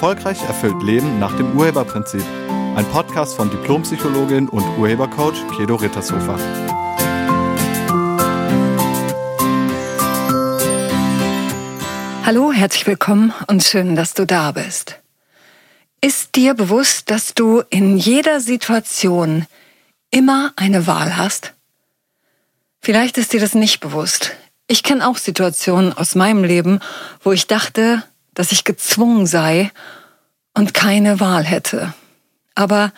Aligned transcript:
Erfolgreich 0.00 0.40
erfüllt 0.44 0.82
Leben 0.82 1.18
nach 1.18 1.36
dem 1.36 1.54
Urheberprinzip. 1.54 2.24
Ein 2.74 2.86
Podcast 2.86 3.36
von 3.36 3.50
Diplompsychologin 3.50 4.48
und 4.48 4.64
Urhebercoach 4.78 5.36
Kedo 5.54 5.74
Rittershofer. 5.74 6.38
Hallo, 12.24 12.50
herzlich 12.50 12.86
willkommen 12.86 13.34
und 13.46 13.62
schön, 13.62 13.94
dass 13.94 14.14
du 14.14 14.24
da 14.24 14.52
bist. 14.52 14.98
Ist 16.00 16.34
dir 16.34 16.54
bewusst, 16.54 17.10
dass 17.10 17.34
du 17.34 17.62
in 17.68 17.98
jeder 17.98 18.40
Situation 18.40 19.44
immer 20.10 20.54
eine 20.56 20.86
Wahl 20.86 21.18
hast? 21.18 21.52
Vielleicht 22.80 23.18
ist 23.18 23.34
dir 23.34 23.40
das 23.40 23.54
nicht 23.54 23.80
bewusst. 23.80 24.32
Ich 24.66 24.82
kenne 24.82 25.06
auch 25.06 25.18
Situationen 25.18 25.92
aus 25.92 26.14
meinem 26.14 26.42
Leben, 26.42 26.80
wo 27.22 27.32
ich 27.32 27.48
dachte, 27.48 28.02
dass 28.32 28.52
ich 28.52 28.64
gezwungen 28.64 29.26
sei 29.26 29.70
und 30.60 30.74
keine 30.74 31.20
Wahl 31.20 31.42
hätte. 31.42 31.94
Aber 32.54 32.92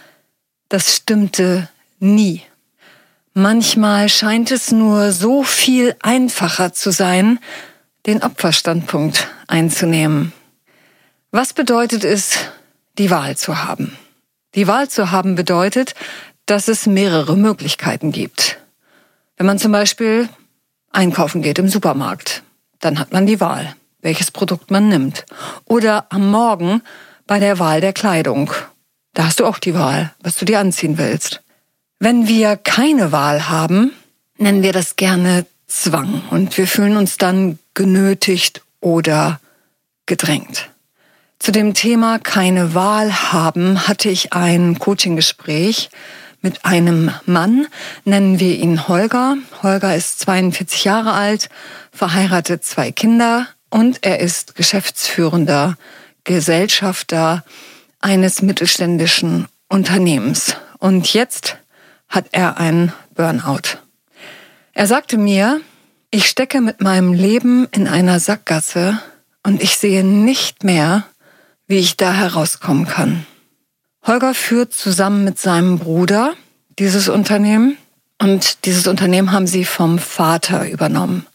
das 0.69 0.97
stimmte 0.97 1.69
nie. 2.01 2.43
Manchmal 3.35 4.09
scheint 4.09 4.51
es 4.51 4.73
nur 4.73 5.13
so 5.13 5.45
viel 5.45 5.95
einfacher 6.03 6.73
zu 6.73 6.91
sein, 6.91 7.39
den 8.05 8.21
Opferstandpunkt 8.21 9.29
einzunehmen. 9.47 10.33
Was 11.31 11.53
bedeutet 11.53 12.03
es, 12.03 12.37
die 12.99 13.11
Wahl 13.11 13.37
zu 13.37 13.63
haben? 13.63 13.97
Die 14.57 14.67
Wahl 14.67 14.89
zu 14.89 15.13
haben 15.13 15.37
bedeutet, 15.37 15.95
dass 16.47 16.67
es 16.67 16.87
mehrere 16.87 17.37
Möglichkeiten 17.37 18.11
gibt. 18.11 18.59
Wenn 19.37 19.47
man 19.47 19.61
zum 19.61 19.71
Beispiel 19.71 20.29
einkaufen 20.91 21.43
geht 21.43 21.61
im 21.61 21.69
Supermarkt, 21.69 22.43
dann 22.81 22.99
hat 22.99 23.13
man 23.13 23.25
die 23.25 23.39
Wahl, 23.39 23.77
welches 24.01 24.33
Produkt 24.33 24.73
man 24.73 24.89
nimmt. 24.89 25.27
Oder 25.65 26.07
am 26.09 26.29
Morgen 26.29 26.83
bei 27.27 27.39
der 27.39 27.59
Wahl 27.59 27.81
der 27.81 27.93
Kleidung. 27.93 28.53
Da 29.15 29.25
hast 29.27 29.41
du 29.41 29.47
auch 29.47 29.59
die 29.59 29.75
Wahl, 29.75 30.13
was 30.23 30.37
du 30.37 30.45
dir 30.45 30.61
anziehen 30.61 30.99
willst. 30.99 31.43
Wenn 31.99 32.27
wir 32.27 32.57
keine 32.57 33.13
Wahl 33.13 33.49
haben, 33.49 33.93
nennen 34.39 34.63
wir 34.63 34.73
das 34.73 34.97
gerne 34.97 35.47
Zwang 35.67 36.23
und 36.31 36.59
wir 36.59 36.67
fühlen 36.67 36.97
uns 36.97 37.17
dann 37.17 37.59
genötigt 37.75 38.63
oder 38.81 39.41
gedrängt. 40.07 40.71
Zu 41.39 41.51
dem 41.51 41.75
Thema 41.75 42.19
keine 42.19 42.75
Wahl 42.75 43.33
haben 43.33 43.89
hatte 43.89 44.09
ich 44.09 44.33
ein 44.33 44.79
Coaching-Gespräch 44.79 45.91
mit 46.41 46.65
einem 46.65 47.11
Mann, 47.25 47.67
nennen 48.05 48.39
wir 48.41 48.57
ihn 48.57 48.89
Holger. 48.89 49.37
Holger 49.63 49.95
ist 49.95 50.21
42 50.21 50.85
Jahre 50.85 51.13
alt, 51.13 51.49
verheiratet 51.93 52.65
zwei 52.65 52.93
Kinder 52.93 53.47
und 53.71 53.99
er 54.03 54.21
ist 54.21 54.55
geschäftsführender 54.55 55.77
Gesellschafter 56.25 57.45
eines 58.01 58.43
mittelständischen 58.43 59.47
Unternehmens. 59.69 60.57
Und 60.79 61.13
jetzt 61.13 61.57
hat 62.09 62.27
er 62.33 62.59
ein 62.59 62.93
Burnout. 63.15 63.79
Er 64.75 64.87
sagte 64.87 65.19
mir, 65.19 65.61
ich 66.11 66.27
stecke 66.27 66.61
mit 66.61 66.81
meinem 66.81 67.13
Leben 67.13 67.69
in 67.71 67.89
einer 67.89 68.21
Sackgasse 68.21 68.99
und 69.43 69.63
ich 69.63 69.79
sehe 69.79 70.05
nicht 70.05 70.65
mehr, 70.65 71.05
wie 71.67 71.79
ich 71.79 71.97
da 71.97 72.13
herauskommen 72.13 72.87
kann. 72.87 73.27
Holger 74.05 74.35
führt 74.35 74.73
zusammen 74.73 75.25
mit 75.25 75.39
seinem 75.39 75.79
Bruder 75.79 76.35
dieses 76.79 77.09
Unternehmen 77.09 77.77
und 78.21 78.67
dieses 78.67 78.87
Unternehmen 78.87 79.33
haben 79.33 79.47
sie 79.47 79.65
vom 79.65 79.99
Vater 79.99 80.69
übernommen. 80.69 81.27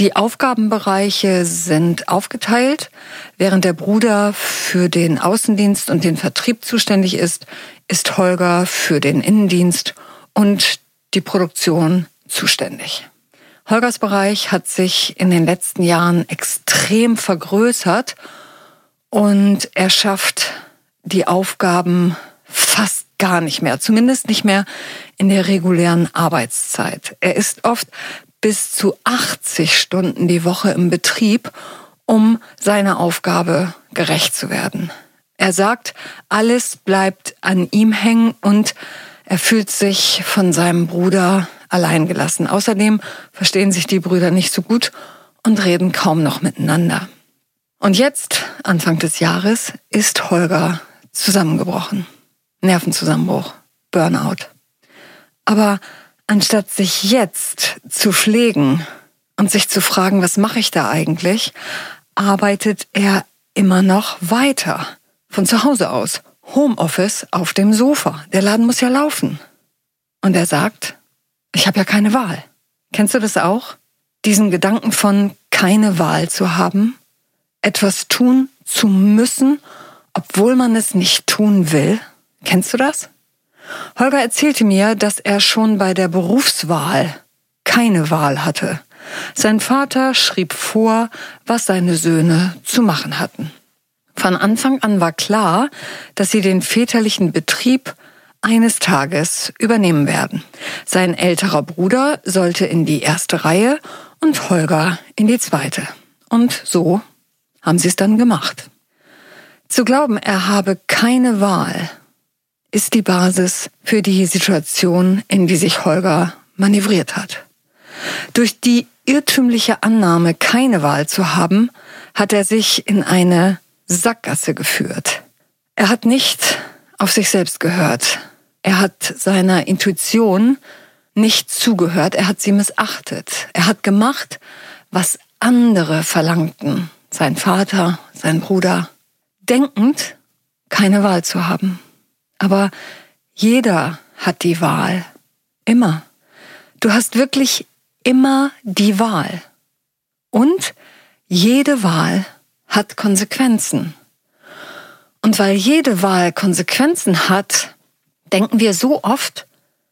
Die 0.00 0.16
Aufgabenbereiche 0.16 1.44
sind 1.44 2.08
aufgeteilt. 2.08 2.90
Während 3.36 3.66
der 3.66 3.74
Bruder 3.74 4.32
für 4.32 4.88
den 4.88 5.18
Außendienst 5.18 5.90
und 5.90 6.04
den 6.04 6.16
Vertrieb 6.16 6.64
zuständig 6.64 7.18
ist, 7.18 7.44
ist 7.86 8.16
Holger 8.16 8.64
für 8.64 8.98
den 8.98 9.20
Innendienst 9.20 9.94
und 10.32 10.80
die 11.12 11.20
Produktion 11.20 12.06
zuständig. 12.26 13.06
Holgers 13.68 13.98
Bereich 13.98 14.50
hat 14.50 14.68
sich 14.68 15.20
in 15.20 15.30
den 15.30 15.44
letzten 15.44 15.82
Jahren 15.82 16.26
extrem 16.30 17.18
vergrößert 17.18 18.14
und 19.10 19.68
er 19.74 19.90
schafft 19.90 20.52
die 21.02 21.26
Aufgaben 21.26 22.16
fast 22.44 23.04
gar 23.18 23.42
nicht 23.42 23.60
mehr, 23.60 23.80
zumindest 23.80 24.28
nicht 24.28 24.44
mehr 24.44 24.64
in 25.18 25.28
der 25.28 25.46
regulären 25.46 26.08
Arbeitszeit. 26.14 27.18
Er 27.20 27.36
ist 27.36 27.64
oft 27.64 27.88
bis 28.40 28.72
zu 28.72 28.96
80 29.04 29.78
Stunden 29.78 30.28
die 30.28 30.44
Woche 30.44 30.70
im 30.70 30.90
Betrieb, 30.90 31.50
um 32.06 32.40
seiner 32.58 32.98
Aufgabe 32.98 33.74
gerecht 33.92 34.34
zu 34.34 34.50
werden. 34.50 34.90
Er 35.36 35.52
sagt, 35.52 35.94
alles 36.28 36.76
bleibt 36.76 37.34
an 37.40 37.68
ihm 37.70 37.92
hängen 37.92 38.34
und 38.40 38.74
er 39.24 39.38
fühlt 39.38 39.70
sich 39.70 40.22
von 40.24 40.52
seinem 40.52 40.86
Bruder 40.86 41.48
alleingelassen. 41.68 42.46
Außerdem 42.46 43.00
verstehen 43.32 43.72
sich 43.72 43.86
die 43.86 44.00
Brüder 44.00 44.30
nicht 44.30 44.52
so 44.52 44.60
gut 44.62 44.92
und 45.46 45.64
reden 45.64 45.92
kaum 45.92 46.22
noch 46.22 46.42
miteinander. 46.42 47.08
Und 47.78 47.96
jetzt, 47.96 48.42
Anfang 48.62 48.98
des 48.98 49.20
Jahres, 49.20 49.72
ist 49.88 50.30
Holger 50.30 50.82
zusammengebrochen. 51.12 52.06
Nervenzusammenbruch, 52.60 53.54
Burnout. 53.90 54.46
Aber 55.46 55.80
anstatt 56.30 56.70
sich 56.70 57.02
jetzt 57.02 57.80
zu 57.88 58.12
pflegen 58.12 58.86
und 59.36 59.50
sich 59.50 59.68
zu 59.68 59.80
fragen, 59.80 60.22
was 60.22 60.36
mache 60.36 60.60
ich 60.60 60.70
da 60.70 60.88
eigentlich, 60.88 61.52
arbeitet 62.14 62.86
er 62.92 63.24
immer 63.54 63.82
noch 63.82 64.16
weiter. 64.20 64.86
Von 65.28 65.44
zu 65.44 65.64
Hause 65.64 65.90
aus. 65.90 66.22
Homeoffice 66.54 67.26
auf 67.32 67.52
dem 67.52 67.72
Sofa. 67.72 68.24
Der 68.32 68.42
Laden 68.42 68.64
muss 68.64 68.80
ja 68.80 68.88
laufen. 68.88 69.40
Und 70.20 70.36
er 70.36 70.46
sagt, 70.46 70.96
ich 71.52 71.66
habe 71.66 71.78
ja 71.78 71.84
keine 71.84 72.14
Wahl. 72.14 72.44
Kennst 72.92 73.14
du 73.14 73.18
das 73.18 73.36
auch? 73.36 73.74
Diesen 74.24 74.52
Gedanken 74.52 74.92
von 74.92 75.32
keine 75.50 75.98
Wahl 75.98 76.28
zu 76.28 76.56
haben, 76.56 76.96
etwas 77.60 78.06
tun 78.06 78.48
zu 78.64 78.86
müssen, 78.86 79.58
obwohl 80.14 80.54
man 80.54 80.76
es 80.76 80.94
nicht 80.94 81.26
tun 81.26 81.72
will. 81.72 81.98
Kennst 82.44 82.72
du 82.72 82.76
das? 82.76 83.08
Holger 83.98 84.20
erzählte 84.20 84.64
mir, 84.64 84.94
dass 84.94 85.18
er 85.18 85.40
schon 85.40 85.78
bei 85.78 85.94
der 85.94 86.08
Berufswahl 86.08 87.14
keine 87.64 88.10
Wahl 88.10 88.44
hatte. 88.44 88.80
Sein 89.34 89.60
Vater 89.60 90.14
schrieb 90.14 90.52
vor, 90.52 91.10
was 91.46 91.66
seine 91.66 91.96
Söhne 91.96 92.54
zu 92.64 92.82
machen 92.82 93.18
hatten. 93.18 93.50
Von 94.14 94.36
Anfang 94.36 94.82
an 94.82 95.00
war 95.00 95.12
klar, 95.12 95.70
dass 96.14 96.30
sie 96.30 96.40
den 96.40 96.62
väterlichen 96.62 97.32
Betrieb 97.32 97.94
eines 98.42 98.78
Tages 98.78 99.52
übernehmen 99.58 100.06
werden. 100.06 100.42
Sein 100.86 101.14
älterer 101.14 101.62
Bruder 101.62 102.20
sollte 102.24 102.66
in 102.66 102.86
die 102.86 103.00
erste 103.00 103.44
Reihe 103.44 103.78
und 104.20 104.50
Holger 104.50 104.98
in 105.16 105.26
die 105.26 105.38
zweite. 105.38 105.86
Und 106.28 106.60
so 106.64 107.00
haben 107.62 107.78
sie 107.78 107.88
es 107.88 107.96
dann 107.96 108.18
gemacht. 108.18 108.70
Zu 109.68 109.84
glauben, 109.84 110.16
er 110.16 110.48
habe 110.48 110.78
keine 110.86 111.40
Wahl, 111.40 111.90
ist 112.70 112.94
die 112.94 113.02
Basis 113.02 113.70
für 113.82 114.02
die 114.02 114.26
Situation, 114.26 115.22
in 115.28 115.46
die 115.46 115.56
sich 115.56 115.84
Holger 115.84 116.34
manövriert 116.56 117.16
hat. 117.16 117.44
Durch 118.32 118.60
die 118.60 118.86
irrtümliche 119.04 119.82
Annahme, 119.82 120.34
keine 120.34 120.82
Wahl 120.82 121.08
zu 121.08 121.34
haben, 121.34 121.70
hat 122.14 122.32
er 122.32 122.44
sich 122.44 122.86
in 122.86 123.02
eine 123.02 123.58
Sackgasse 123.86 124.54
geführt. 124.54 125.22
Er 125.74 125.88
hat 125.88 126.04
nicht 126.04 126.58
auf 126.98 127.10
sich 127.10 127.30
selbst 127.30 127.60
gehört. 127.60 128.20
Er 128.62 128.78
hat 128.78 129.02
seiner 129.02 129.66
Intuition 129.66 130.58
nicht 131.14 131.50
zugehört. 131.50 132.14
Er 132.14 132.28
hat 132.28 132.40
sie 132.40 132.52
missachtet. 132.52 133.48
Er 133.52 133.66
hat 133.66 133.82
gemacht, 133.82 134.38
was 134.90 135.18
andere 135.40 136.02
verlangten. 136.02 136.90
Sein 137.10 137.36
Vater, 137.36 137.98
sein 138.14 138.40
Bruder. 138.40 138.90
Denkend, 139.40 140.16
keine 140.68 141.02
Wahl 141.02 141.24
zu 141.24 141.48
haben. 141.48 141.80
Aber 142.40 142.70
jeder 143.34 143.98
hat 144.16 144.42
die 144.42 144.60
Wahl. 144.60 145.04
Immer. 145.66 146.02
Du 146.80 146.92
hast 146.92 147.14
wirklich 147.14 147.66
immer 148.02 148.50
die 148.62 148.98
Wahl. 148.98 149.42
Und 150.30 150.74
jede 151.28 151.82
Wahl 151.82 152.24
hat 152.66 152.96
Konsequenzen. 152.96 153.94
Und 155.22 155.38
weil 155.38 155.54
jede 155.54 156.02
Wahl 156.02 156.32
Konsequenzen 156.32 157.28
hat, 157.28 157.74
denken 158.32 158.58
wir 158.58 158.72
so 158.72 159.04
oft, 159.04 159.46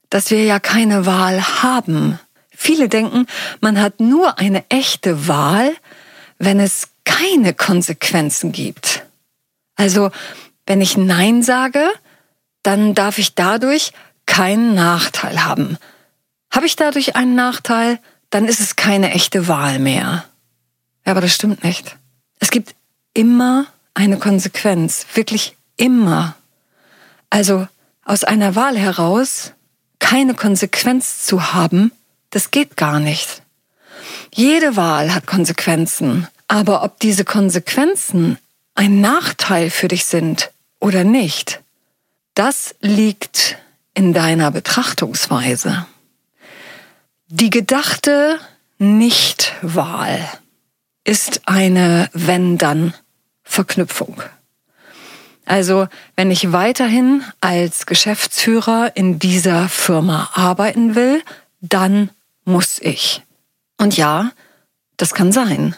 dass 0.08 0.30
wir 0.30 0.42
ja 0.44 0.58
keine 0.58 1.04
Wahl 1.04 1.62
haben. 1.62 2.18
Viele 2.50 2.88
denken, 2.88 3.26
man 3.60 3.78
hat 3.78 4.00
nur 4.00 4.38
eine 4.38 4.64
echte 4.70 5.28
Wahl, 5.28 5.76
wenn 6.38 6.60
es 6.60 6.88
keine 7.04 7.52
Konsequenzen 7.52 8.52
gibt. 8.52 9.04
Also, 9.76 10.10
wenn 10.66 10.80
ich 10.80 10.96
Nein 10.96 11.42
sage, 11.42 11.90
dann 12.68 12.92
darf 12.92 13.16
ich 13.16 13.34
dadurch 13.34 13.94
keinen 14.26 14.74
Nachteil 14.74 15.42
haben. 15.42 15.78
Habe 16.50 16.66
ich 16.66 16.76
dadurch 16.76 17.16
einen 17.16 17.34
Nachteil, 17.34 17.98
dann 18.28 18.44
ist 18.44 18.60
es 18.60 18.76
keine 18.76 19.12
echte 19.12 19.48
Wahl 19.48 19.78
mehr. 19.78 20.26
Ja, 21.06 21.12
aber 21.12 21.22
das 21.22 21.34
stimmt 21.34 21.64
nicht. 21.64 21.96
Es 22.40 22.50
gibt 22.50 22.74
immer 23.14 23.64
eine 23.94 24.18
Konsequenz, 24.18 25.06
wirklich 25.14 25.56
immer. 25.78 26.36
Also 27.30 27.66
aus 28.04 28.22
einer 28.22 28.54
Wahl 28.54 28.76
heraus 28.76 29.54
keine 29.98 30.34
Konsequenz 30.34 31.24
zu 31.24 31.54
haben, 31.54 31.90
das 32.28 32.50
geht 32.50 32.76
gar 32.76 33.00
nicht. 33.00 33.40
Jede 34.34 34.76
Wahl 34.76 35.14
hat 35.14 35.26
Konsequenzen, 35.26 36.28
aber 36.48 36.82
ob 36.82 37.00
diese 37.00 37.24
Konsequenzen 37.24 38.36
ein 38.74 39.00
Nachteil 39.00 39.70
für 39.70 39.88
dich 39.88 40.04
sind 40.04 40.50
oder 40.80 41.02
nicht, 41.02 41.62
das 42.38 42.74
liegt 42.80 43.58
in 43.94 44.12
deiner 44.12 44.52
Betrachtungsweise. 44.52 45.86
Die 47.26 47.50
gedachte 47.50 48.38
Nichtwahl 48.78 50.20
ist 51.02 51.48
eine 51.48 52.08
Wenn-Dann-Verknüpfung. 52.12 54.22
Also, 55.46 55.88
wenn 56.14 56.30
ich 56.30 56.52
weiterhin 56.52 57.24
als 57.40 57.86
Geschäftsführer 57.86 58.92
in 58.94 59.18
dieser 59.18 59.68
Firma 59.68 60.30
arbeiten 60.34 60.94
will, 60.94 61.24
dann 61.60 62.10
muss 62.44 62.78
ich. 62.78 63.24
Und 63.78 63.96
ja, 63.96 64.30
das 64.96 65.12
kann 65.12 65.32
sein. 65.32 65.74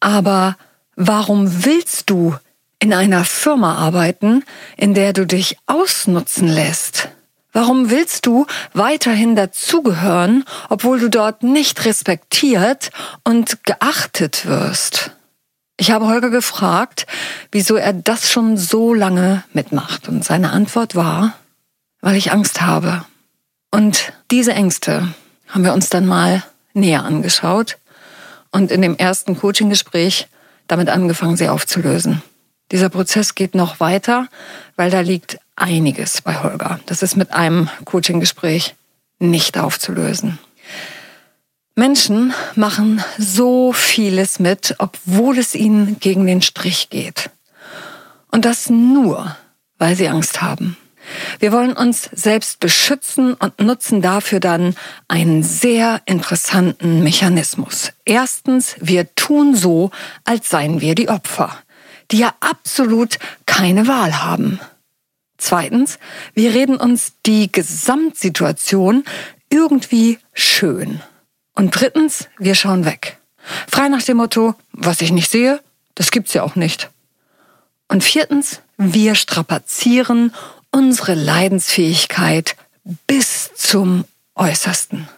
Aber 0.00 0.58
warum 0.94 1.64
willst 1.64 2.10
du 2.10 2.36
in 2.78 2.92
einer 2.92 3.24
Firma 3.24 3.76
arbeiten, 3.76 4.44
in 4.76 4.94
der 4.94 5.12
du 5.12 5.26
dich 5.26 5.56
ausnutzen 5.66 6.48
lässt? 6.48 7.08
Warum 7.52 7.90
willst 7.90 8.26
du 8.26 8.46
weiterhin 8.72 9.34
dazugehören, 9.34 10.44
obwohl 10.68 11.00
du 11.00 11.08
dort 11.08 11.42
nicht 11.42 11.84
respektiert 11.84 12.90
und 13.24 13.64
geachtet 13.64 14.46
wirst? 14.46 15.12
Ich 15.80 15.90
habe 15.90 16.06
Holger 16.06 16.30
gefragt, 16.30 17.06
wieso 17.52 17.76
er 17.76 17.92
das 17.92 18.30
schon 18.30 18.56
so 18.56 18.92
lange 18.92 19.44
mitmacht. 19.52 20.08
Und 20.08 20.24
seine 20.24 20.50
Antwort 20.50 20.94
war, 20.94 21.34
weil 22.00 22.16
ich 22.16 22.32
Angst 22.32 22.60
habe. 22.60 23.04
Und 23.70 24.12
diese 24.30 24.52
Ängste 24.52 25.08
haben 25.48 25.64
wir 25.64 25.72
uns 25.72 25.88
dann 25.88 26.06
mal 26.06 26.42
näher 26.74 27.04
angeschaut 27.04 27.78
und 28.50 28.70
in 28.70 28.82
dem 28.82 28.96
ersten 28.96 29.38
Coaching-Gespräch 29.38 30.28
damit 30.66 30.88
angefangen, 30.90 31.36
sie 31.36 31.48
aufzulösen. 31.48 32.22
Dieser 32.70 32.88
Prozess 32.88 33.34
geht 33.34 33.54
noch 33.54 33.80
weiter, 33.80 34.28
weil 34.76 34.90
da 34.90 35.00
liegt 35.00 35.38
einiges 35.56 36.20
bei 36.22 36.42
Holger. 36.42 36.80
Das 36.86 37.02
ist 37.02 37.16
mit 37.16 37.32
einem 37.32 37.68
Coaching-Gespräch 37.84 38.74
nicht 39.18 39.58
aufzulösen. 39.58 40.38
Menschen 41.74 42.34
machen 42.56 43.02
so 43.18 43.72
vieles 43.72 44.38
mit, 44.40 44.74
obwohl 44.78 45.38
es 45.38 45.54
ihnen 45.54 45.98
gegen 46.00 46.26
den 46.26 46.42
Strich 46.42 46.90
geht. 46.90 47.30
Und 48.30 48.44
das 48.44 48.68
nur, 48.68 49.36
weil 49.78 49.96
sie 49.96 50.08
Angst 50.08 50.42
haben. 50.42 50.76
Wir 51.38 51.52
wollen 51.52 51.72
uns 51.72 52.10
selbst 52.12 52.60
beschützen 52.60 53.34
und 53.34 53.60
nutzen 53.60 54.02
dafür 54.02 54.40
dann 54.40 54.74
einen 55.06 55.42
sehr 55.42 56.02
interessanten 56.04 57.02
Mechanismus. 57.02 57.92
Erstens, 58.04 58.76
wir 58.80 59.14
tun 59.14 59.54
so, 59.54 59.90
als 60.24 60.50
seien 60.50 60.80
wir 60.80 60.94
die 60.94 61.08
Opfer, 61.08 61.56
die 62.10 62.18
ja 62.18 62.34
absolut 62.40 63.18
keine 63.46 63.86
Wahl 63.86 64.22
haben. 64.22 64.60
Zweitens, 65.36 65.98
wir 66.34 66.52
reden 66.52 66.76
uns 66.76 67.12
die 67.24 67.50
Gesamtsituation 67.50 69.04
irgendwie 69.50 70.18
schön. 70.32 71.00
Und 71.54 71.70
drittens, 71.78 72.28
wir 72.38 72.54
schauen 72.54 72.84
weg. 72.84 73.18
Frei 73.68 73.88
nach 73.88 74.02
dem 74.02 74.18
Motto, 74.18 74.54
was 74.72 75.00
ich 75.00 75.12
nicht 75.12 75.30
sehe, 75.30 75.60
das 75.94 76.10
gibt's 76.10 76.34
ja 76.34 76.42
auch 76.42 76.56
nicht. 76.56 76.90
Und 77.88 78.04
viertens, 78.04 78.60
wir 78.76 79.14
strapazieren 79.14 80.34
unsere 80.70 81.14
Leidensfähigkeit 81.14 82.56
bis 83.06 83.54
zum 83.54 84.04
Äußersten. 84.34 85.08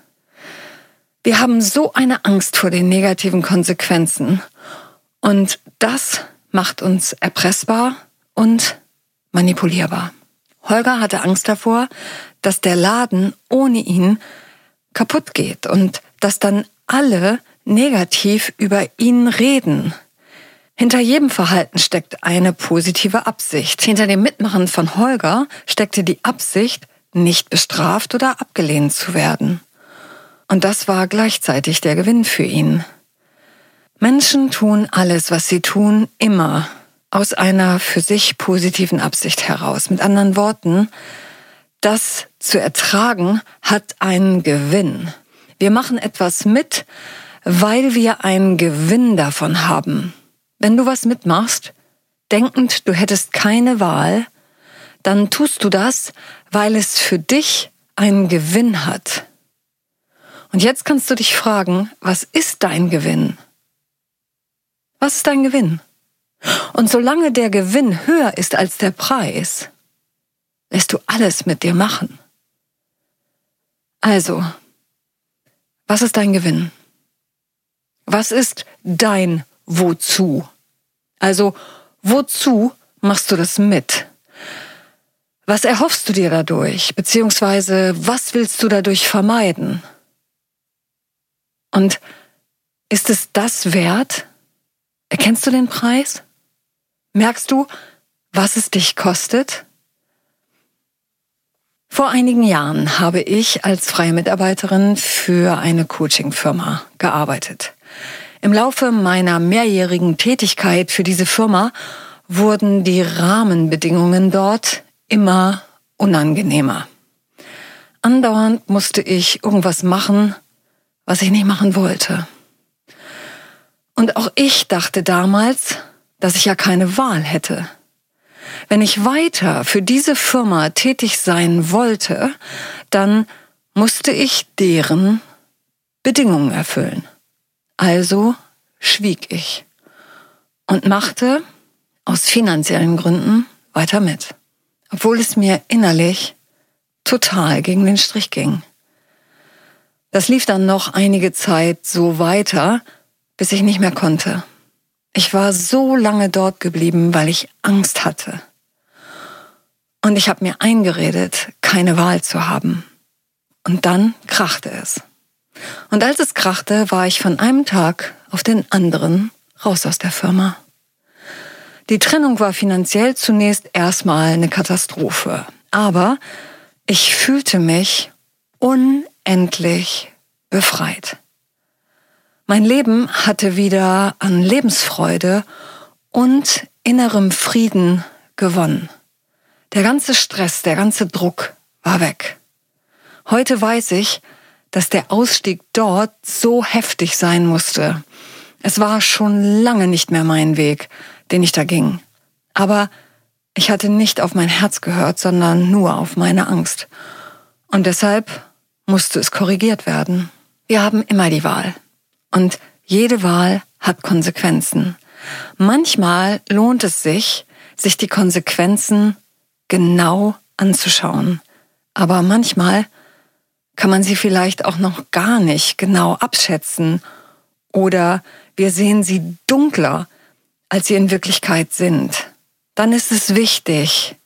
Wir 1.23 1.41
haben 1.41 1.61
so 1.61 1.93
eine 1.93 2.25
Angst 2.25 2.57
vor 2.57 2.71
den 2.71 2.89
negativen 2.89 3.43
Konsequenzen 3.43 4.41
und 5.21 5.59
das 5.79 6.21
macht 6.51 6.83
uns 6.83 7.13
erpressbar 7.15 7.97
und 8.35 8.79
manipulierbar. 9.33 10.13
Holger 10.63 11.01
hatte 11.01 11.23
Angst 11.23 11.49
davor, 11.49 11.89
dass 12.43 12.61
der 12.61 12.77
Laden 12.77 13.35
ohne 13.49 13.79
ihn 13.79 14.19
kaputt 14.93 15.35
geht 15.35 15.67
und 15.67 16.03
dass 16.21 16.39
dann 16.39 16.65
alle 16.87 17.39
negativ 17.65 18.53
über 18.59 18.87
ihn 18.99 19.29
reden. 19.29 19.95
Hinter 20.75 20.99
jedem 20.99 21.31
Verhalten 21.31 21.79
steckt 21.79 22.25
eine 22.25 22.53
positive 22.53 23.27
Absicht. 23.27 23.83
Hinter 23.83 24.07
dem 24.07 24.23
Mitmachen 24.23 24.67
von 24.67 24.97
Holger 24.97 25.47
steckte 25.67 26.05
die 26.05 26.19
Absicht, 26.23 26.87
nicht 27.13 27.51
bestraft 27.51 28.15
oder 28.15 28.41
abgelehnt 28.41 28.93
zu 28.93 29.15
werden. 29.15 29.61
Und 30.49 30.65
das 30.65 30.89
war 30.89 31.07
gleichzeitig 31.07 31.81
der 31.81 31.97
Gewinn 31.97 32.25
für 32.25 32.45
ihn. 32.45 32.85
Menschen 34.03 34.51
tun 34.51 34.89
alles, 34.91 35.31
was 35.31 35.47
sie 35.47 35.61
tun, 35.61 36.09
immer 36.17 36.69
aus 37.11 37.35
einer 37.35 37.79
für 37.79 38.01
sich 38.01 38.39
positiven 38.39 38.99
Absicht 38.99 39.47
heraus. 39.47 39.91
Mit 39.91 40.01
anderen 40.01 40.37
Worten, 40.37 40.89
das 41.83 42.27
zu 42.39 42.59
ertragen 42.59 43.43
hat 43.61 43.97
einen 43.99 44.43
Gewinn. 44.43 45.13
Wir 45.59 45.71
machen 45.71 45.99
etwas 45.99 46.47
mit, 46.47 46.87
weil 47.45 47.95
wir 47.95 48.25
einen 48.25 48.57
Gewinn 48.57 49.19
davon 49.19 49.69
haben. 49.69 50.15
Wenn 50.59 50.79
du 50.79 50.87
was 50.87 51.05
mitmachst, 51.05 51.75
denkend, 52.33 52.89
du 52.89 52.95
hättest 52.95 53.35
keine 53.35 53.81
Wahl, 53.81 54.27
dann 55.03 55.29
tust 55.29 55.63
du 55.63 55.69
das, 55.69 56.15
weil 56.51 56.75
es 56.75 56.99
für 56.99 57.19
dich 57.19 57.71
einen 57.97 58.29
Gewinn 58.29 58.87
hat. 58.87 59.27
Und 60.53 60.63
jetzt 60.63 60.87
kannst 60.87 61.11
du 61.11 61.15
dich 61.15 61.37
fragen, 61.37 61.91
was 62.01 62.25
ist 62.25 62.63
dein 62.63 62.89
Gewinn? 62.89 63.37
Was 65.01 65.17
ist 65.17 65.27
dein 65.27 65.43
Gewinn? 65.43 65.81
Und 66.73 66.89
solange 66.89 67.33
der 67.33 67.51
Gewinn 67.51 68.07
höher 68.07 68.39
ist 68.39 68.55
als 68.55 68.79
der 68.79 68.93
Preis, 68.93 69.69
lässt 70.71 70.93
du 70.93 70.99
alles 71.07 71.47
mit 71.47 71.63
dir 71.63 71.75
machen. 71.75 72.19
Also, 74.01 74.45
was 75.87 76.03
ist 76.03 76.17
dein 76.17 76.33
Gewinn? 76.33 76.71
Was 78.07 78.31
ist 78.31 78.65
dein 78.85 79.45
wozu. 79.71 80.47
Also, 81.19 81.55
wozu 82.03 82.73
machst 83.01 83.31
du 83.31 83.37
das 83.37 83.59
mit? 83.59 84.07
Was 85.47 85.65
erhoffst 85.65 86.09
du 86.09 86.13
dir 86.13 86.31
dadurch? 86.31 86.95
Beziehungsweise, 86.95 87.95
was 87.97 88.35
willst 88.35 88.63
du 88.63 88.69
dadurch 88.69 89.09
vermeiden? 89.09 89.83
Und 91.71 92.01
ist 92.89 93.11
es 93.11 93.29
das 93.33 93.73
wert? 93.73 94.27
Erkennst 95.11 95.47
du 95.47 95.51
den 95.51 95.67
Preis? 95.67 96.23
Merkst 97.13 97.51
du, 97.51 97.67
was 98.33 98.57
es 98.57 98.71
dich 98.71 98.97
kostet? 98.97 99.67
Vor 101.89 102.09
einigen 102.09 102.45
Jahren 102.45 103.01
habe 103.01 103.21
ich 103.21 103.65
als 103.65 103.91
freie 103.91 104.13
Mitarbeiterin 104.13 104.97
für 104.97 105.59
eine 105.59 105.85
Coaching-Firma 105.85 106.83
gearbeitet. 106.99 107.75
Im 108.41 108.53
Laufe 108.53 108.93
meiner 108.93 109.41
mehrjährigen 109.41 110.17
Tätigkeit 110.17 110.93
für 110.93 111.03
diese 111.03 111.27
Firma 111.27 111.73
wurden 112.29 112.85
die 112.85 113.03
Rahmenbedingungen 113.03 114.31
dort 114.31 114.85
immer 115.09 115.63
unangenehmer. 115.97 116.87
Andauernd 118.03 118.71
musste 118.71 119.03
ich 119.03 119.43
irgendwas 119.45 119.83
machen, 119.83 120.37
was 121.05 121.21
ich 121.23 121.33
nicht 121.33 121.45
machen 121.45 121.75
wollte. 121.75 122.29
Und 123.95 124.17
auch 124.17 124.31
ich 124.35 124.69
dachte 124.69 125.03
damals, 125.03 125.77
dass 126.19 126.37
ich 126.37 126.45
ja 126.45 126.55
keine 126.55 126.97
Wahl 126.97 127.21
hätte. 127.21 127.69
Wenn 128.69 128.83
ich 128.83 129.05
weiter 129.05 129.65
für 129.65 129.83
diese 129.83 130.17
Firma 130.17 130.71
tätig 130.71 131.19
sein 131.19 131.71
wollte, 131.71 132.31
dann 132.91 133.27
musste 133.75 134.11
ich 134.11 134.47
deren 134.59 135.21
Bedingungen 136.03 136.51
erfüllen. 136.51 137.07
Also 137.77 138.35
schwieg 138.79 139.33
ich 139.33 139.65
und 140.67 140.87
machte 140.87 141.43
aus 142.05 142.27
finanziellen 142.27 142.97
Gründen 142.97 143.47
weiter 143.73 144.01
mit, 144.01 144.35
obwohl 144.91 145.21
es 145.21 145.37
mir 145.37 145.63
innerlich 145.69 146.35
total 147.05 147.63
gegen 147.63 147.85
den 147.85 147.97
Strich 147.97 148.31
ging. 148.31 148.63
Das 150.11 150.29
lief 150.29 150.45
dann 150.45 150.67
noch 150.67 150.93
einige 150.93 151.33
Zeit 151.33 151.87
so 151.87 152.19
weiter, 152.19 152.83
bis 153.41 153.53
ich 153.53 153.63
nicht 153.63 153.81
mehr 153.81 153.91
konnte. 153.91 154.43
Ich 155.15 155.33
war 155.33 155.55
so 155.55 155.97
lange 155.97 156.29
dort 156.29 156.61
geblieben, 156.61 157.15
weil 157.15 157.31
ich 157.31 157.49
Angst 157.63 158.05
hatte. 158.05 158.43
Und 160.05 160.17
ich 160.17 160.29
habe 160.29 160.45
mir 160.45 160.57
eingeredet, 160.59 161.49
keine 161.63 161.97
Wahl 161.97 162.21
zu 162.21 162.51
haben. 162.51 162.85
Und 163.67 163.87
dann 163.87 164.13
krachte 164.27 164.71
es. 164.71 165.01
Und 165.91 166.05
als 166.05 166.19
es 166.19 166.35
krachte, 166.35 166.91
war 166.91 167.07
ich 167.07 167.19
von 167.19 167.39
einem 167.39 167.65
Tag 167.65 168.15
auf 168.31 168.43
den 168.43 168.71
anderen 168.71 169.31
raus 169.65 169.87
aus 169.87 169.97
der 169.97 170.11
Firma. 170.11 170.59
Die 171.89 171.99
Trennung 171.99 172.41
war 172.41 172.53
finanziell 172.53 173.17
zunächst 173.17 173.71
erstmal 173.73 174.35
eine 174.35 174.51
Katastrophe, 174.51 175.47
aber 175.71 176.19
ich 176.85 177.15
fühlte 177.15 177.59
mich 177.59 178.13
unendlich 178.59 180.13
befreit. 180.51 181.17
Mein 182.51 182.65
Leben 182.65 183.09
hatte 183.09 183.55
wieder 183.55 184.17
an 184.19 184.43
Lebensfreude 184.43 185.45
und 186.11 186.67
innerem 186.83 187.31
Frieden 187.31 188.05
gewonnen. 188.35 188.89
Der 189.73 189.85
ganze 189.85 190.17
Stress, 190.17 190.63
der 190.63 190.75
ganze 190.75 191.07
Druck 191.07 191.53
war 191.85 192.01
weg. 192.01 192.39
Heute 193.31 193.61
weiß 193.61 193.93
ich, 193.93 194.21
dass 194.73 194.91
der 194.91 195.13
Ausstieg 195.13 195.61
dort 195.73 196.11
so 196.27 196.65
heftig 196.65 197.17
sein 197.17 197.47
musste. 197.47 198.03
Es 198.65 198.81
war 198.81 199.01
schon 199.01 199.63
lange 199.63 199.87
nicht 199.87 200.11
mehr 200.11 200.25
mein 200.25 200.57
Weg, 200.57 200.89
den 201.31 201.45
ich 201.45 201.53
da 201.53 201.63
ging. 201.63 202.01
Aber 202.53 202.91
ich 203.57 203.71
hatte 203.71 203.89
nicht 203.89 204.21
auf 204.21 204.35
mein 204.35 204.49
Herz 204.49 204.81
gehört, 204.81 205.21
sondern 205.21 205.71
nur 205.71 205.97
auf 205.99 206.17
meine 206.17 206.49
Angst. 206.49 206.89
Und 207.69 207.87
deshalb 207.87 208.29
musste 208.87 209.21
es 209.21 209.31
korrigiert 209.31 209.87
werden. 209.87 210.31
Wir 210.67 210.83
haben 210.83 211.05
immer 211.05 211.31
die 211.31 211.45
Wahl. 211.45 211.77
Und 212.31 212.59
jede 212.85 213.23
Wahl 213.23 213.63
hat 213.79 214.03
Konsequenzen. 214.03 214.97
Manchmal 215.57 216.41
lohnt 216.49 216.85
es 216.85 217.03
sich, 217.03 217.47
sich 217.77 217.97
die 217.97 218.09
Konsequenzen 218.09 219.17
genau 219.69 220.35
anzuschauen. 220.57 221.41
Aber 221.95 222.23
manchmal 222.23 222.87
kann 223.77 223.91
man 223.91 224.03
sie 224.03 224.17
vielleicht 224.17 224.65
auch 224.65 224.79
noch 224.79 225.11
gar 225.11 225.41
nicht 225.41 225.79
genau 225.79 226.15
abschätzen 226.15 227.03
oder 227.73 228.23
wir 228.57 228.71
sehen 228.71 229.03
sie 229.03 229.37
dunkler, 229.47 230.07
als 230.69 230.87
sie 230.87 230.95
in 230.95 231.11
Wirklichkeit 231.11 231.73
sind. 231.73 232.27
Dann 232.75 232.93
ist 232.93 233.11
es 233.13 233.35
wichtig, 233.35 234.17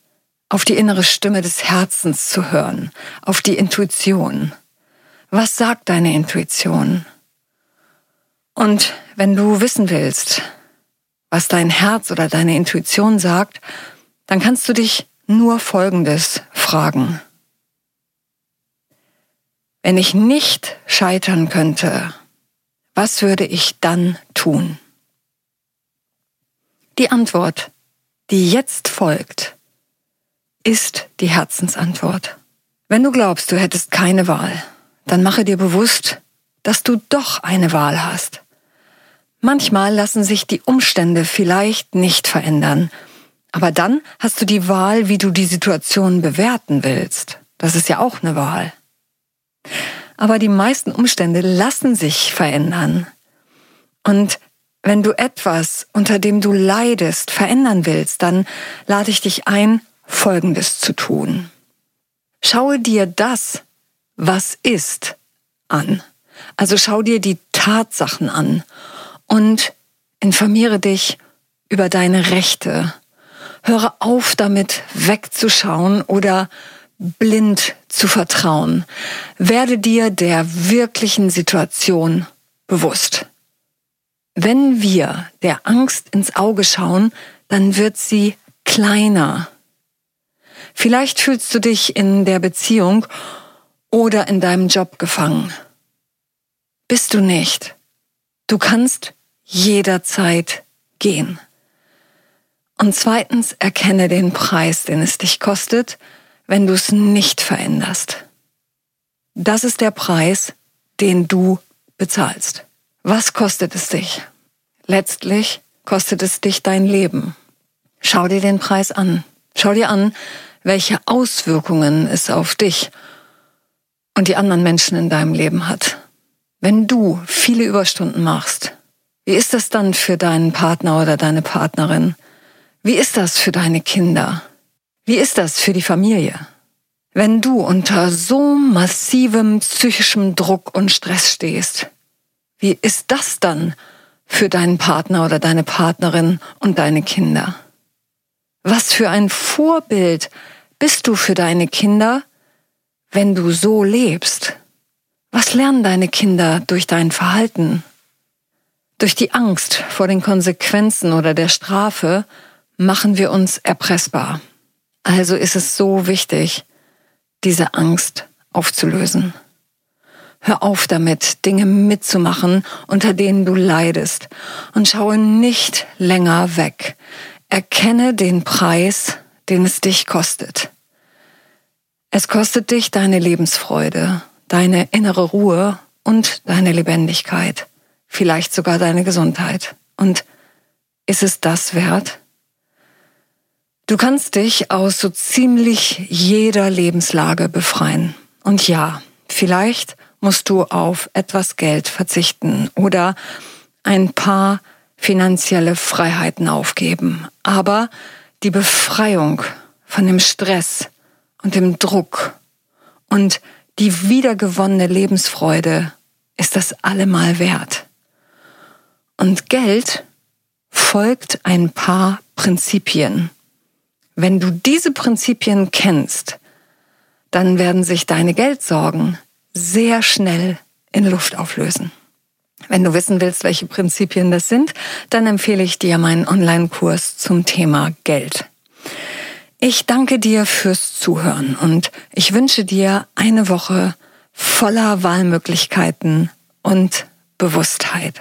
auf 0.49 0.64
die 0.64 0.76
innere 0.76 1.04
Stimme 1.04 1.42
des 1.42 1.64
Herzens 1.64 2.28
zu 2.28 2.50
hören, 2.50 2.90
auf 3.23 3.42
die 3.42 3.56
Intuition. 3.56 4.52
Was 5.30 5.56
sagt 5.56 5.88
deine 5.88 6.14
Intuition? 6.14 7.06
Und 8.54 8.94
wenn 9.16 9.37
du 9.37 9.61
wissen 9.61 9.90
willst, 9.90 10.42
was 11.30 11.49
dein 11.49 11.70
Herz 11.70 12.11
oder 12.11 12.28
deine 12.28 12.56
Intuition 12.56 13.18
sagt, 13.18 13.61
dann 14.26 14.40
kannst 14.40 14.68
du 14.68 14.73
dich 14.73 15.06
nur 15.26 15.58
Folgendes 15.58 16.42
fragen. 16.52 17.20
Wenn 19.82 19.99
ich 19.99 20.14
nicht 20.14 20.76
scheitern 20.87 21.49
könnte, 21.49 22.14
was 22.94 23.23
würde 23.23 23.44
ich 23.44 23.80
dann 23.80 24.16
tun? 24.32 24.78
Die 26.99 27.11
Antwort, 27.11 27.73
die 28.30 28.50
jetzt 28.50 28.87
folgt, 28.88 29.56
ist 30.62 31.08
die 31.20 31.28
Herzensantwort. 31.28 32.37
Wenn 32.88 33.02
du 33.02 33.11
glaubst, 33.11 33.50
du 33.50 33.58
hättest 33.58 33.90
keine 33.90 34.28
Wahl, 34.28 34.62
dann 35.04 35.23
mache 35.23 35.44
dir 35.44 35.56
bewusst, 35.56 36.20
dass 36.62 36.82
du 36.82 37.02
doch 37.08 37.42
eine 37.42 37.73
Wahl 37.73 38.04
hast. 38.04 38.43
Manchmal 39.44 39.92
lassen 39.92 40.24
sich 40.24 40.46
die 40.46 40.62
Umstände 40.62 41.26
vielleicht 41.26 41.94
nicht 41.94 42.26
verändern, 42.28 42.90
aber 43.52 43.72
dann 43.72 44.00
hast 44.18 44.40
du 44.40 44.46
die 44.46 44.68
Wahl, 44.68 45.08
wie 45.08 45.18
du 45.18 45.30
die 45.30 45.44
Situation 45.44 46.22
bewerten 46.22 46.82
willst. 46.82 47.40
Das 47.58 47.76
ist 47.76 47.90
ja 47.90 47.98
auch 47.98 48.22
eine 48.22 48.36
Wahl. 48.36 48.72
Aber 50.16 50.38
die 50.38 50.48
meisten 50.48 50.92
Umstände 50.92 51.42
lassen 51.42 51.94
sich 51.94 52.32
verändern. 52.32 53.06
Und 54.02 54.38
wenn 54.82 55.02
du 55.02 55.12
etwas, 55.12 55.88
unter 55.92 56.18
dem 56.18 56.40
du 56.40 56.54
leidest, 56.54 57.30
verändern 57.30 57.84
willst, 57.84 58.22
dann 58.22 58.46
lade 58.86 59.10
ich 59.10 59.20
dich 59.20 59.46
ein, 59.46 59.82
Folgendes 60.06 60.80
zu 60.80 60.94
tun. 60.94 61.50
Schaue 62.42 62.78
dir 62.78 63.04
das, 63.04 63.60
was 64.16 64.56
ist, 64.62 65.16
an. 65.68 66.02
Also 66.56 66.78
schau 66.78 67.02
dir 67.02 67.20
die 67.20 67.36
Tatsachen 67.52 68.30
an 68.30 68.64
und 69.26 69.73
informiere 70.21 70.78
dich 70.78 71.19
über 71.69 71.88
deine 71.88 72.31
Rechte. 72.31 72.95
Höre 73.62 73.95
auf 74.00 74.37
damit 74.37 74.83
wegzuschauen 74.93 76.02
oder 76.02 76.49
blind 76.99 77.75
zu 77.88 78.09
vertrauen. 78.09 78.85
Werde 79.38 79.78
dir 79.78 80.11
der 80.11 80.47
wirklichen 80.71 81.31
Situation 81.31 82.26
bewusst. 82.66 83.26
Wenn 84.35 84.83
wir 84.83 85.31
der 85.43 85.61
Angst 85.64 86.09
ins 86.11 86.35
Auge 86.37 86.64
schauen, 86.64 87.12
dann 87.49 87.76
wird 87.76 87.97
sie 87.97 88.37
kleiner. 88.64 89.49
Vielleicht 90.75 91.21
fühlst 91.21 91.54
du 91.54 91.61
dich 91.61 91.97
in 91.97 92.25
der 92.25 92.40
Beziehung 92.40 93.07
oder 93.90 94.26
in 94.28 94.40
deinem 94.40 94.69
Job 94.69 94.99
gefangen. 94.99 95.52
Bist 96.88 97.14
du 97.14 97.21
nicht. 97.21 97.76
Du 98.47 98.59
kannst 98.59 99.13
jederzeit 99.44 100.62
gehen. 100.98 101.38
Und 102.78 102.94
zweitens 102.94 103.52
erkenne 103.52 104.08
den 104.08 104.32
Preis, 104.32 104.84
den 104.84 105.00
es 105.00 105.18
dich 105.18 105.38
kostet, 105.38 105.98
wenn 106.46 106.66
du 106.66 106.72
es 106.72 106.92
nicht 106.92 107.40
veränderst. 107.40 108.24
Das 109.34 109.64
ist 109.64 109.80
der 109.80 109.90
Preis, 109.90 110.54
den 111.00 111.28
du 111.28 111.58
bezahlst. 111.96 112.64
Was 113.02 113.32
kostet 113.32 113.74
es 113.74 113.88
dich? 113.88 114.22
Letztlich 114.86 115.60
kostet 115.84 116.22
es 116.22 116.40
dich 116.40 116.62
dein 116.62 116.86
Leben. 116.86 117.36
Schau 118.00 118.28
dir 118.28 118.40
den 118.40 118.58
Preis 118.58 118.92
an. 118.92 119.24
Schau 119.56 119.72
dir 119.72 119.88
an, 119.88 120.14
welche 120.62 120.98
Auswirkungen 121.06 122.06
es 122.06 122.30
auf 122.30 122.54
dich 122.54 122.90
und 124.16 124.28
die 124.28 124.36
anderen 124.36 124.62
Menschen 124.62 124.96
in 124.96 125.10
deinem 125.10 125.34
Leben 125.34 125.68
hat. 125.68 125.98
Wenn 126.60 126.86
du 126.86 127.20
viele 127.26 127.64
Überstunden 127.64 128.22
machst, 128.22 128.72
wie 129.25 129.35
ist 129.35 129.54
das 129.54 129.71
dann 129.71 129.95
für 129.95 130.16
deinen 130.16 130.52
Partner 130.52 131.00
oder 131.00 131.16
deine 131.16 131.43
Partnerin? 131.43 132.14
Wie 132.83 132.95
ist 132.95 133.16
das 133.16 133.38
für 133.38 133.52
deine 133.52 133.81
Kinder? 133.81 134.43
Wie 135.07 135.16
ist 135.16 135.38
das 135.38 135.59
für 135.59 135.73
die 135.73 135.83
Familie? 135.83 136.35
Wenn 137.12 137.40
du 137.40 137.61
unter 137.61 138.11
so 138.11 138.54
massivem 138.57 139.61
psychischem 139.61 140.35
Druck 140.35 140.76
und 140.76 140.90
Stress 140.90 141.33
stehst, 141.33 141.88
wie 142.59 142.78
ist 142.83 143.07
das 143.09 143.40
dann 143.40 143.75
für 144.26 144.49
deinen 144.49 144.78
Partner 144.78 145.25
oder 145.25 145.38
deine 145.38 145.62
Partnerin 145.62 146.40
und 146.59 146.78
deine 146.78 147.02
Kinder? 147.02 147.54
Was 148.62 148.93
für 148.93 149.09
ein 149.11 149.28
Vorbild 149.28 150.31
bist 150.78 151.07
du 151.07 151.14
für 151.14 151.35
deine 151.35 151.69
Kinder, 151.69 152.25
wenn 153.11 153.35
du 153.35 153.52
so 153.52 153.85
lebst? 153.85 154.57
Was 155.31 155.54
lernen 155.54 155.83
deine 155.83 156.09
Kinder 156.09 156.61
durch 156.61 156.87
dein 156.87 157.11
Verhalten? 157.11 157.83
Durch 159.04 159.14
die 159.14 159.34
Angst 159.34 159.84
vor 159.90 160.08
den 160.08 160.23
Konsequenzen 160.23 161.12
oder 161.12 161.34
der 161.34 161.49
Strafe 161.49 162.25
machen 162.78 163.18
wir 163.18 163.32
uns 163.32 163.58
erpressbar. 163.58 164.40
Also 165.02 165.37
ist 165.37 165.56
es 165.56 165.76
so 165.76 166.06
wichtig, 166.06 166.64
diese 167.44 167.75
Angst 167.75 168.26
aufzulösen. 168.54 169.34
Hör 170.40 170.62
auf 170.62 170.87
damit, 170.87 171.44
Dinge 171.44 171.66
mitzumachen, 171.66 172.64
unter 172.87 173.12
denen 173.12 173.44
du 173.44 173.54
leidest, 173.54 174.30
und 174.73 174.88
schaue 174.88 175.18
nicht 175.18 175.87
länger 175.99 176.56
weg. 176.56 176.96
Erkenne 177.50 178.14
den 178.14 178.42
Preis, 178.42 179.18
den 179.50 179.66
es 179.66 179.82
dich 179.82 180.06
kostet. 180.06 180.70
Es 182.11 182.26
kostet 182.26 182.70
dich 182.70 182.90
deine 182.90 183.18
Lebensfreude, 183.18 184.23
deine 184.49 184.88
innere 184.92 185.25
Ruhe 185.25 185.78
und 186.04 186.49
deine 186.49 186.73
Lebendigkeit, 186.73 187.66
vielleicht 188.14 188.54
sogar 188.54 188.78
deine 188.78 189.04
Gesundheit. 189.04 189.75
Und 189.97 190.25
ist 191.06 191.23
es 191.23 191.40
das 191.40 191.75
wert? 191.75 192.21
Du 193.87 193.97
kannst 193.97 194.37
dich 194.37 194.71
aus 194.71 195.00
so 195.00 195.11
ziemlich 195.11 196.06
jeder 196.09 196.71
Lebenslage 196.71 197.49
befreien. 197.49 198.14
Und 198.42 198.66
ja, 198.68 199.02
vielleicht 199.28 199.97
musst 200.21 200.49
du 200.49 200.62
auf 200.62 201.11
etwas 201.12 201.56
Geld 201.56 201.88
verzichten 201.88 202.71
oder 202.76 203.14
ein 203.83 204.14
paar 204.14 204.61
finanzielle 204.97 205.76
Freiheiten 205.76 206.49
aufgeben. 206.49 207.26
Aber 207.42 207.90
die 208.42 208.50
Befreiung 208.50 209.42
von 209.85 210.06
dem 210.06 210.21
Stress 210.21 210.88
und 211.42 211.56
dem 211.56 211.78
Druck 211.78 212.35
und 213.11 213.40
die 213.78 214.09
wiedergewonnene 214.09 214.87
Lebensfreude 214.87 215.92
ist 216.37 216.56
das 216.56 216.75
allemal 216.83 217.38
wert. 217.38 217.87
Und 219.25 219.49
Geld 219.49 220.04
folgt 220.69 221.40
ein 221.45 221.71
paar 221.71 222.21
Prinzipien. 222.37 223.31
Wenn 224.16 224.38
du 224.38 224.52
diese 224.52 224.93
Prinzipien 224.93 225.71
kennst, 225.71 226.38
dann 227.31 227.59
werden 227.59 227.85
sich 227.85 228.04
deine 228.04 228.35
Geldsorgen 228.35 229.16
sehr 229.54 230.02
schnell 230.02 230.59
in 230.93 231.09
Luft 231.09 231.38
auflösen. 231.38 231.90
Wenn 232.69 232.85
du 232.85 232.93
wissen 232.93 233.19
willst, 233.23 233.45
welche 233.45 233.64
Prinzipien 233.64 234.31
das 234.31 234.50
sind, 234.50 234.75
dann 235.09 235.26
empfehle 235.26 235.62
ich 235.62 235.78
dir 235.78 235.97
meinen 235.97 236.28
Online-Kurs 236.28 237.16
zum 237.16 237.47
Thema 237.47 237.93
Geld. 238.04 238.45
Ich 239.59 239.87
danke 239.87 240.19
dir 240.19 240.45
fürs 240.45 241.00
Zuhören 241.00 241.57
und 241.57 241.93
ich 242.12 242.35
wünsche 242.35 242.66
dir 242.66 243.07
eine 243.14 243.49
Woche 243.49 243.95
voller 244.35 245.02
Wahlmöglichkeiten 245.02 246.28
und 246.61 247.07
Bewusstheit. 247.38 248.21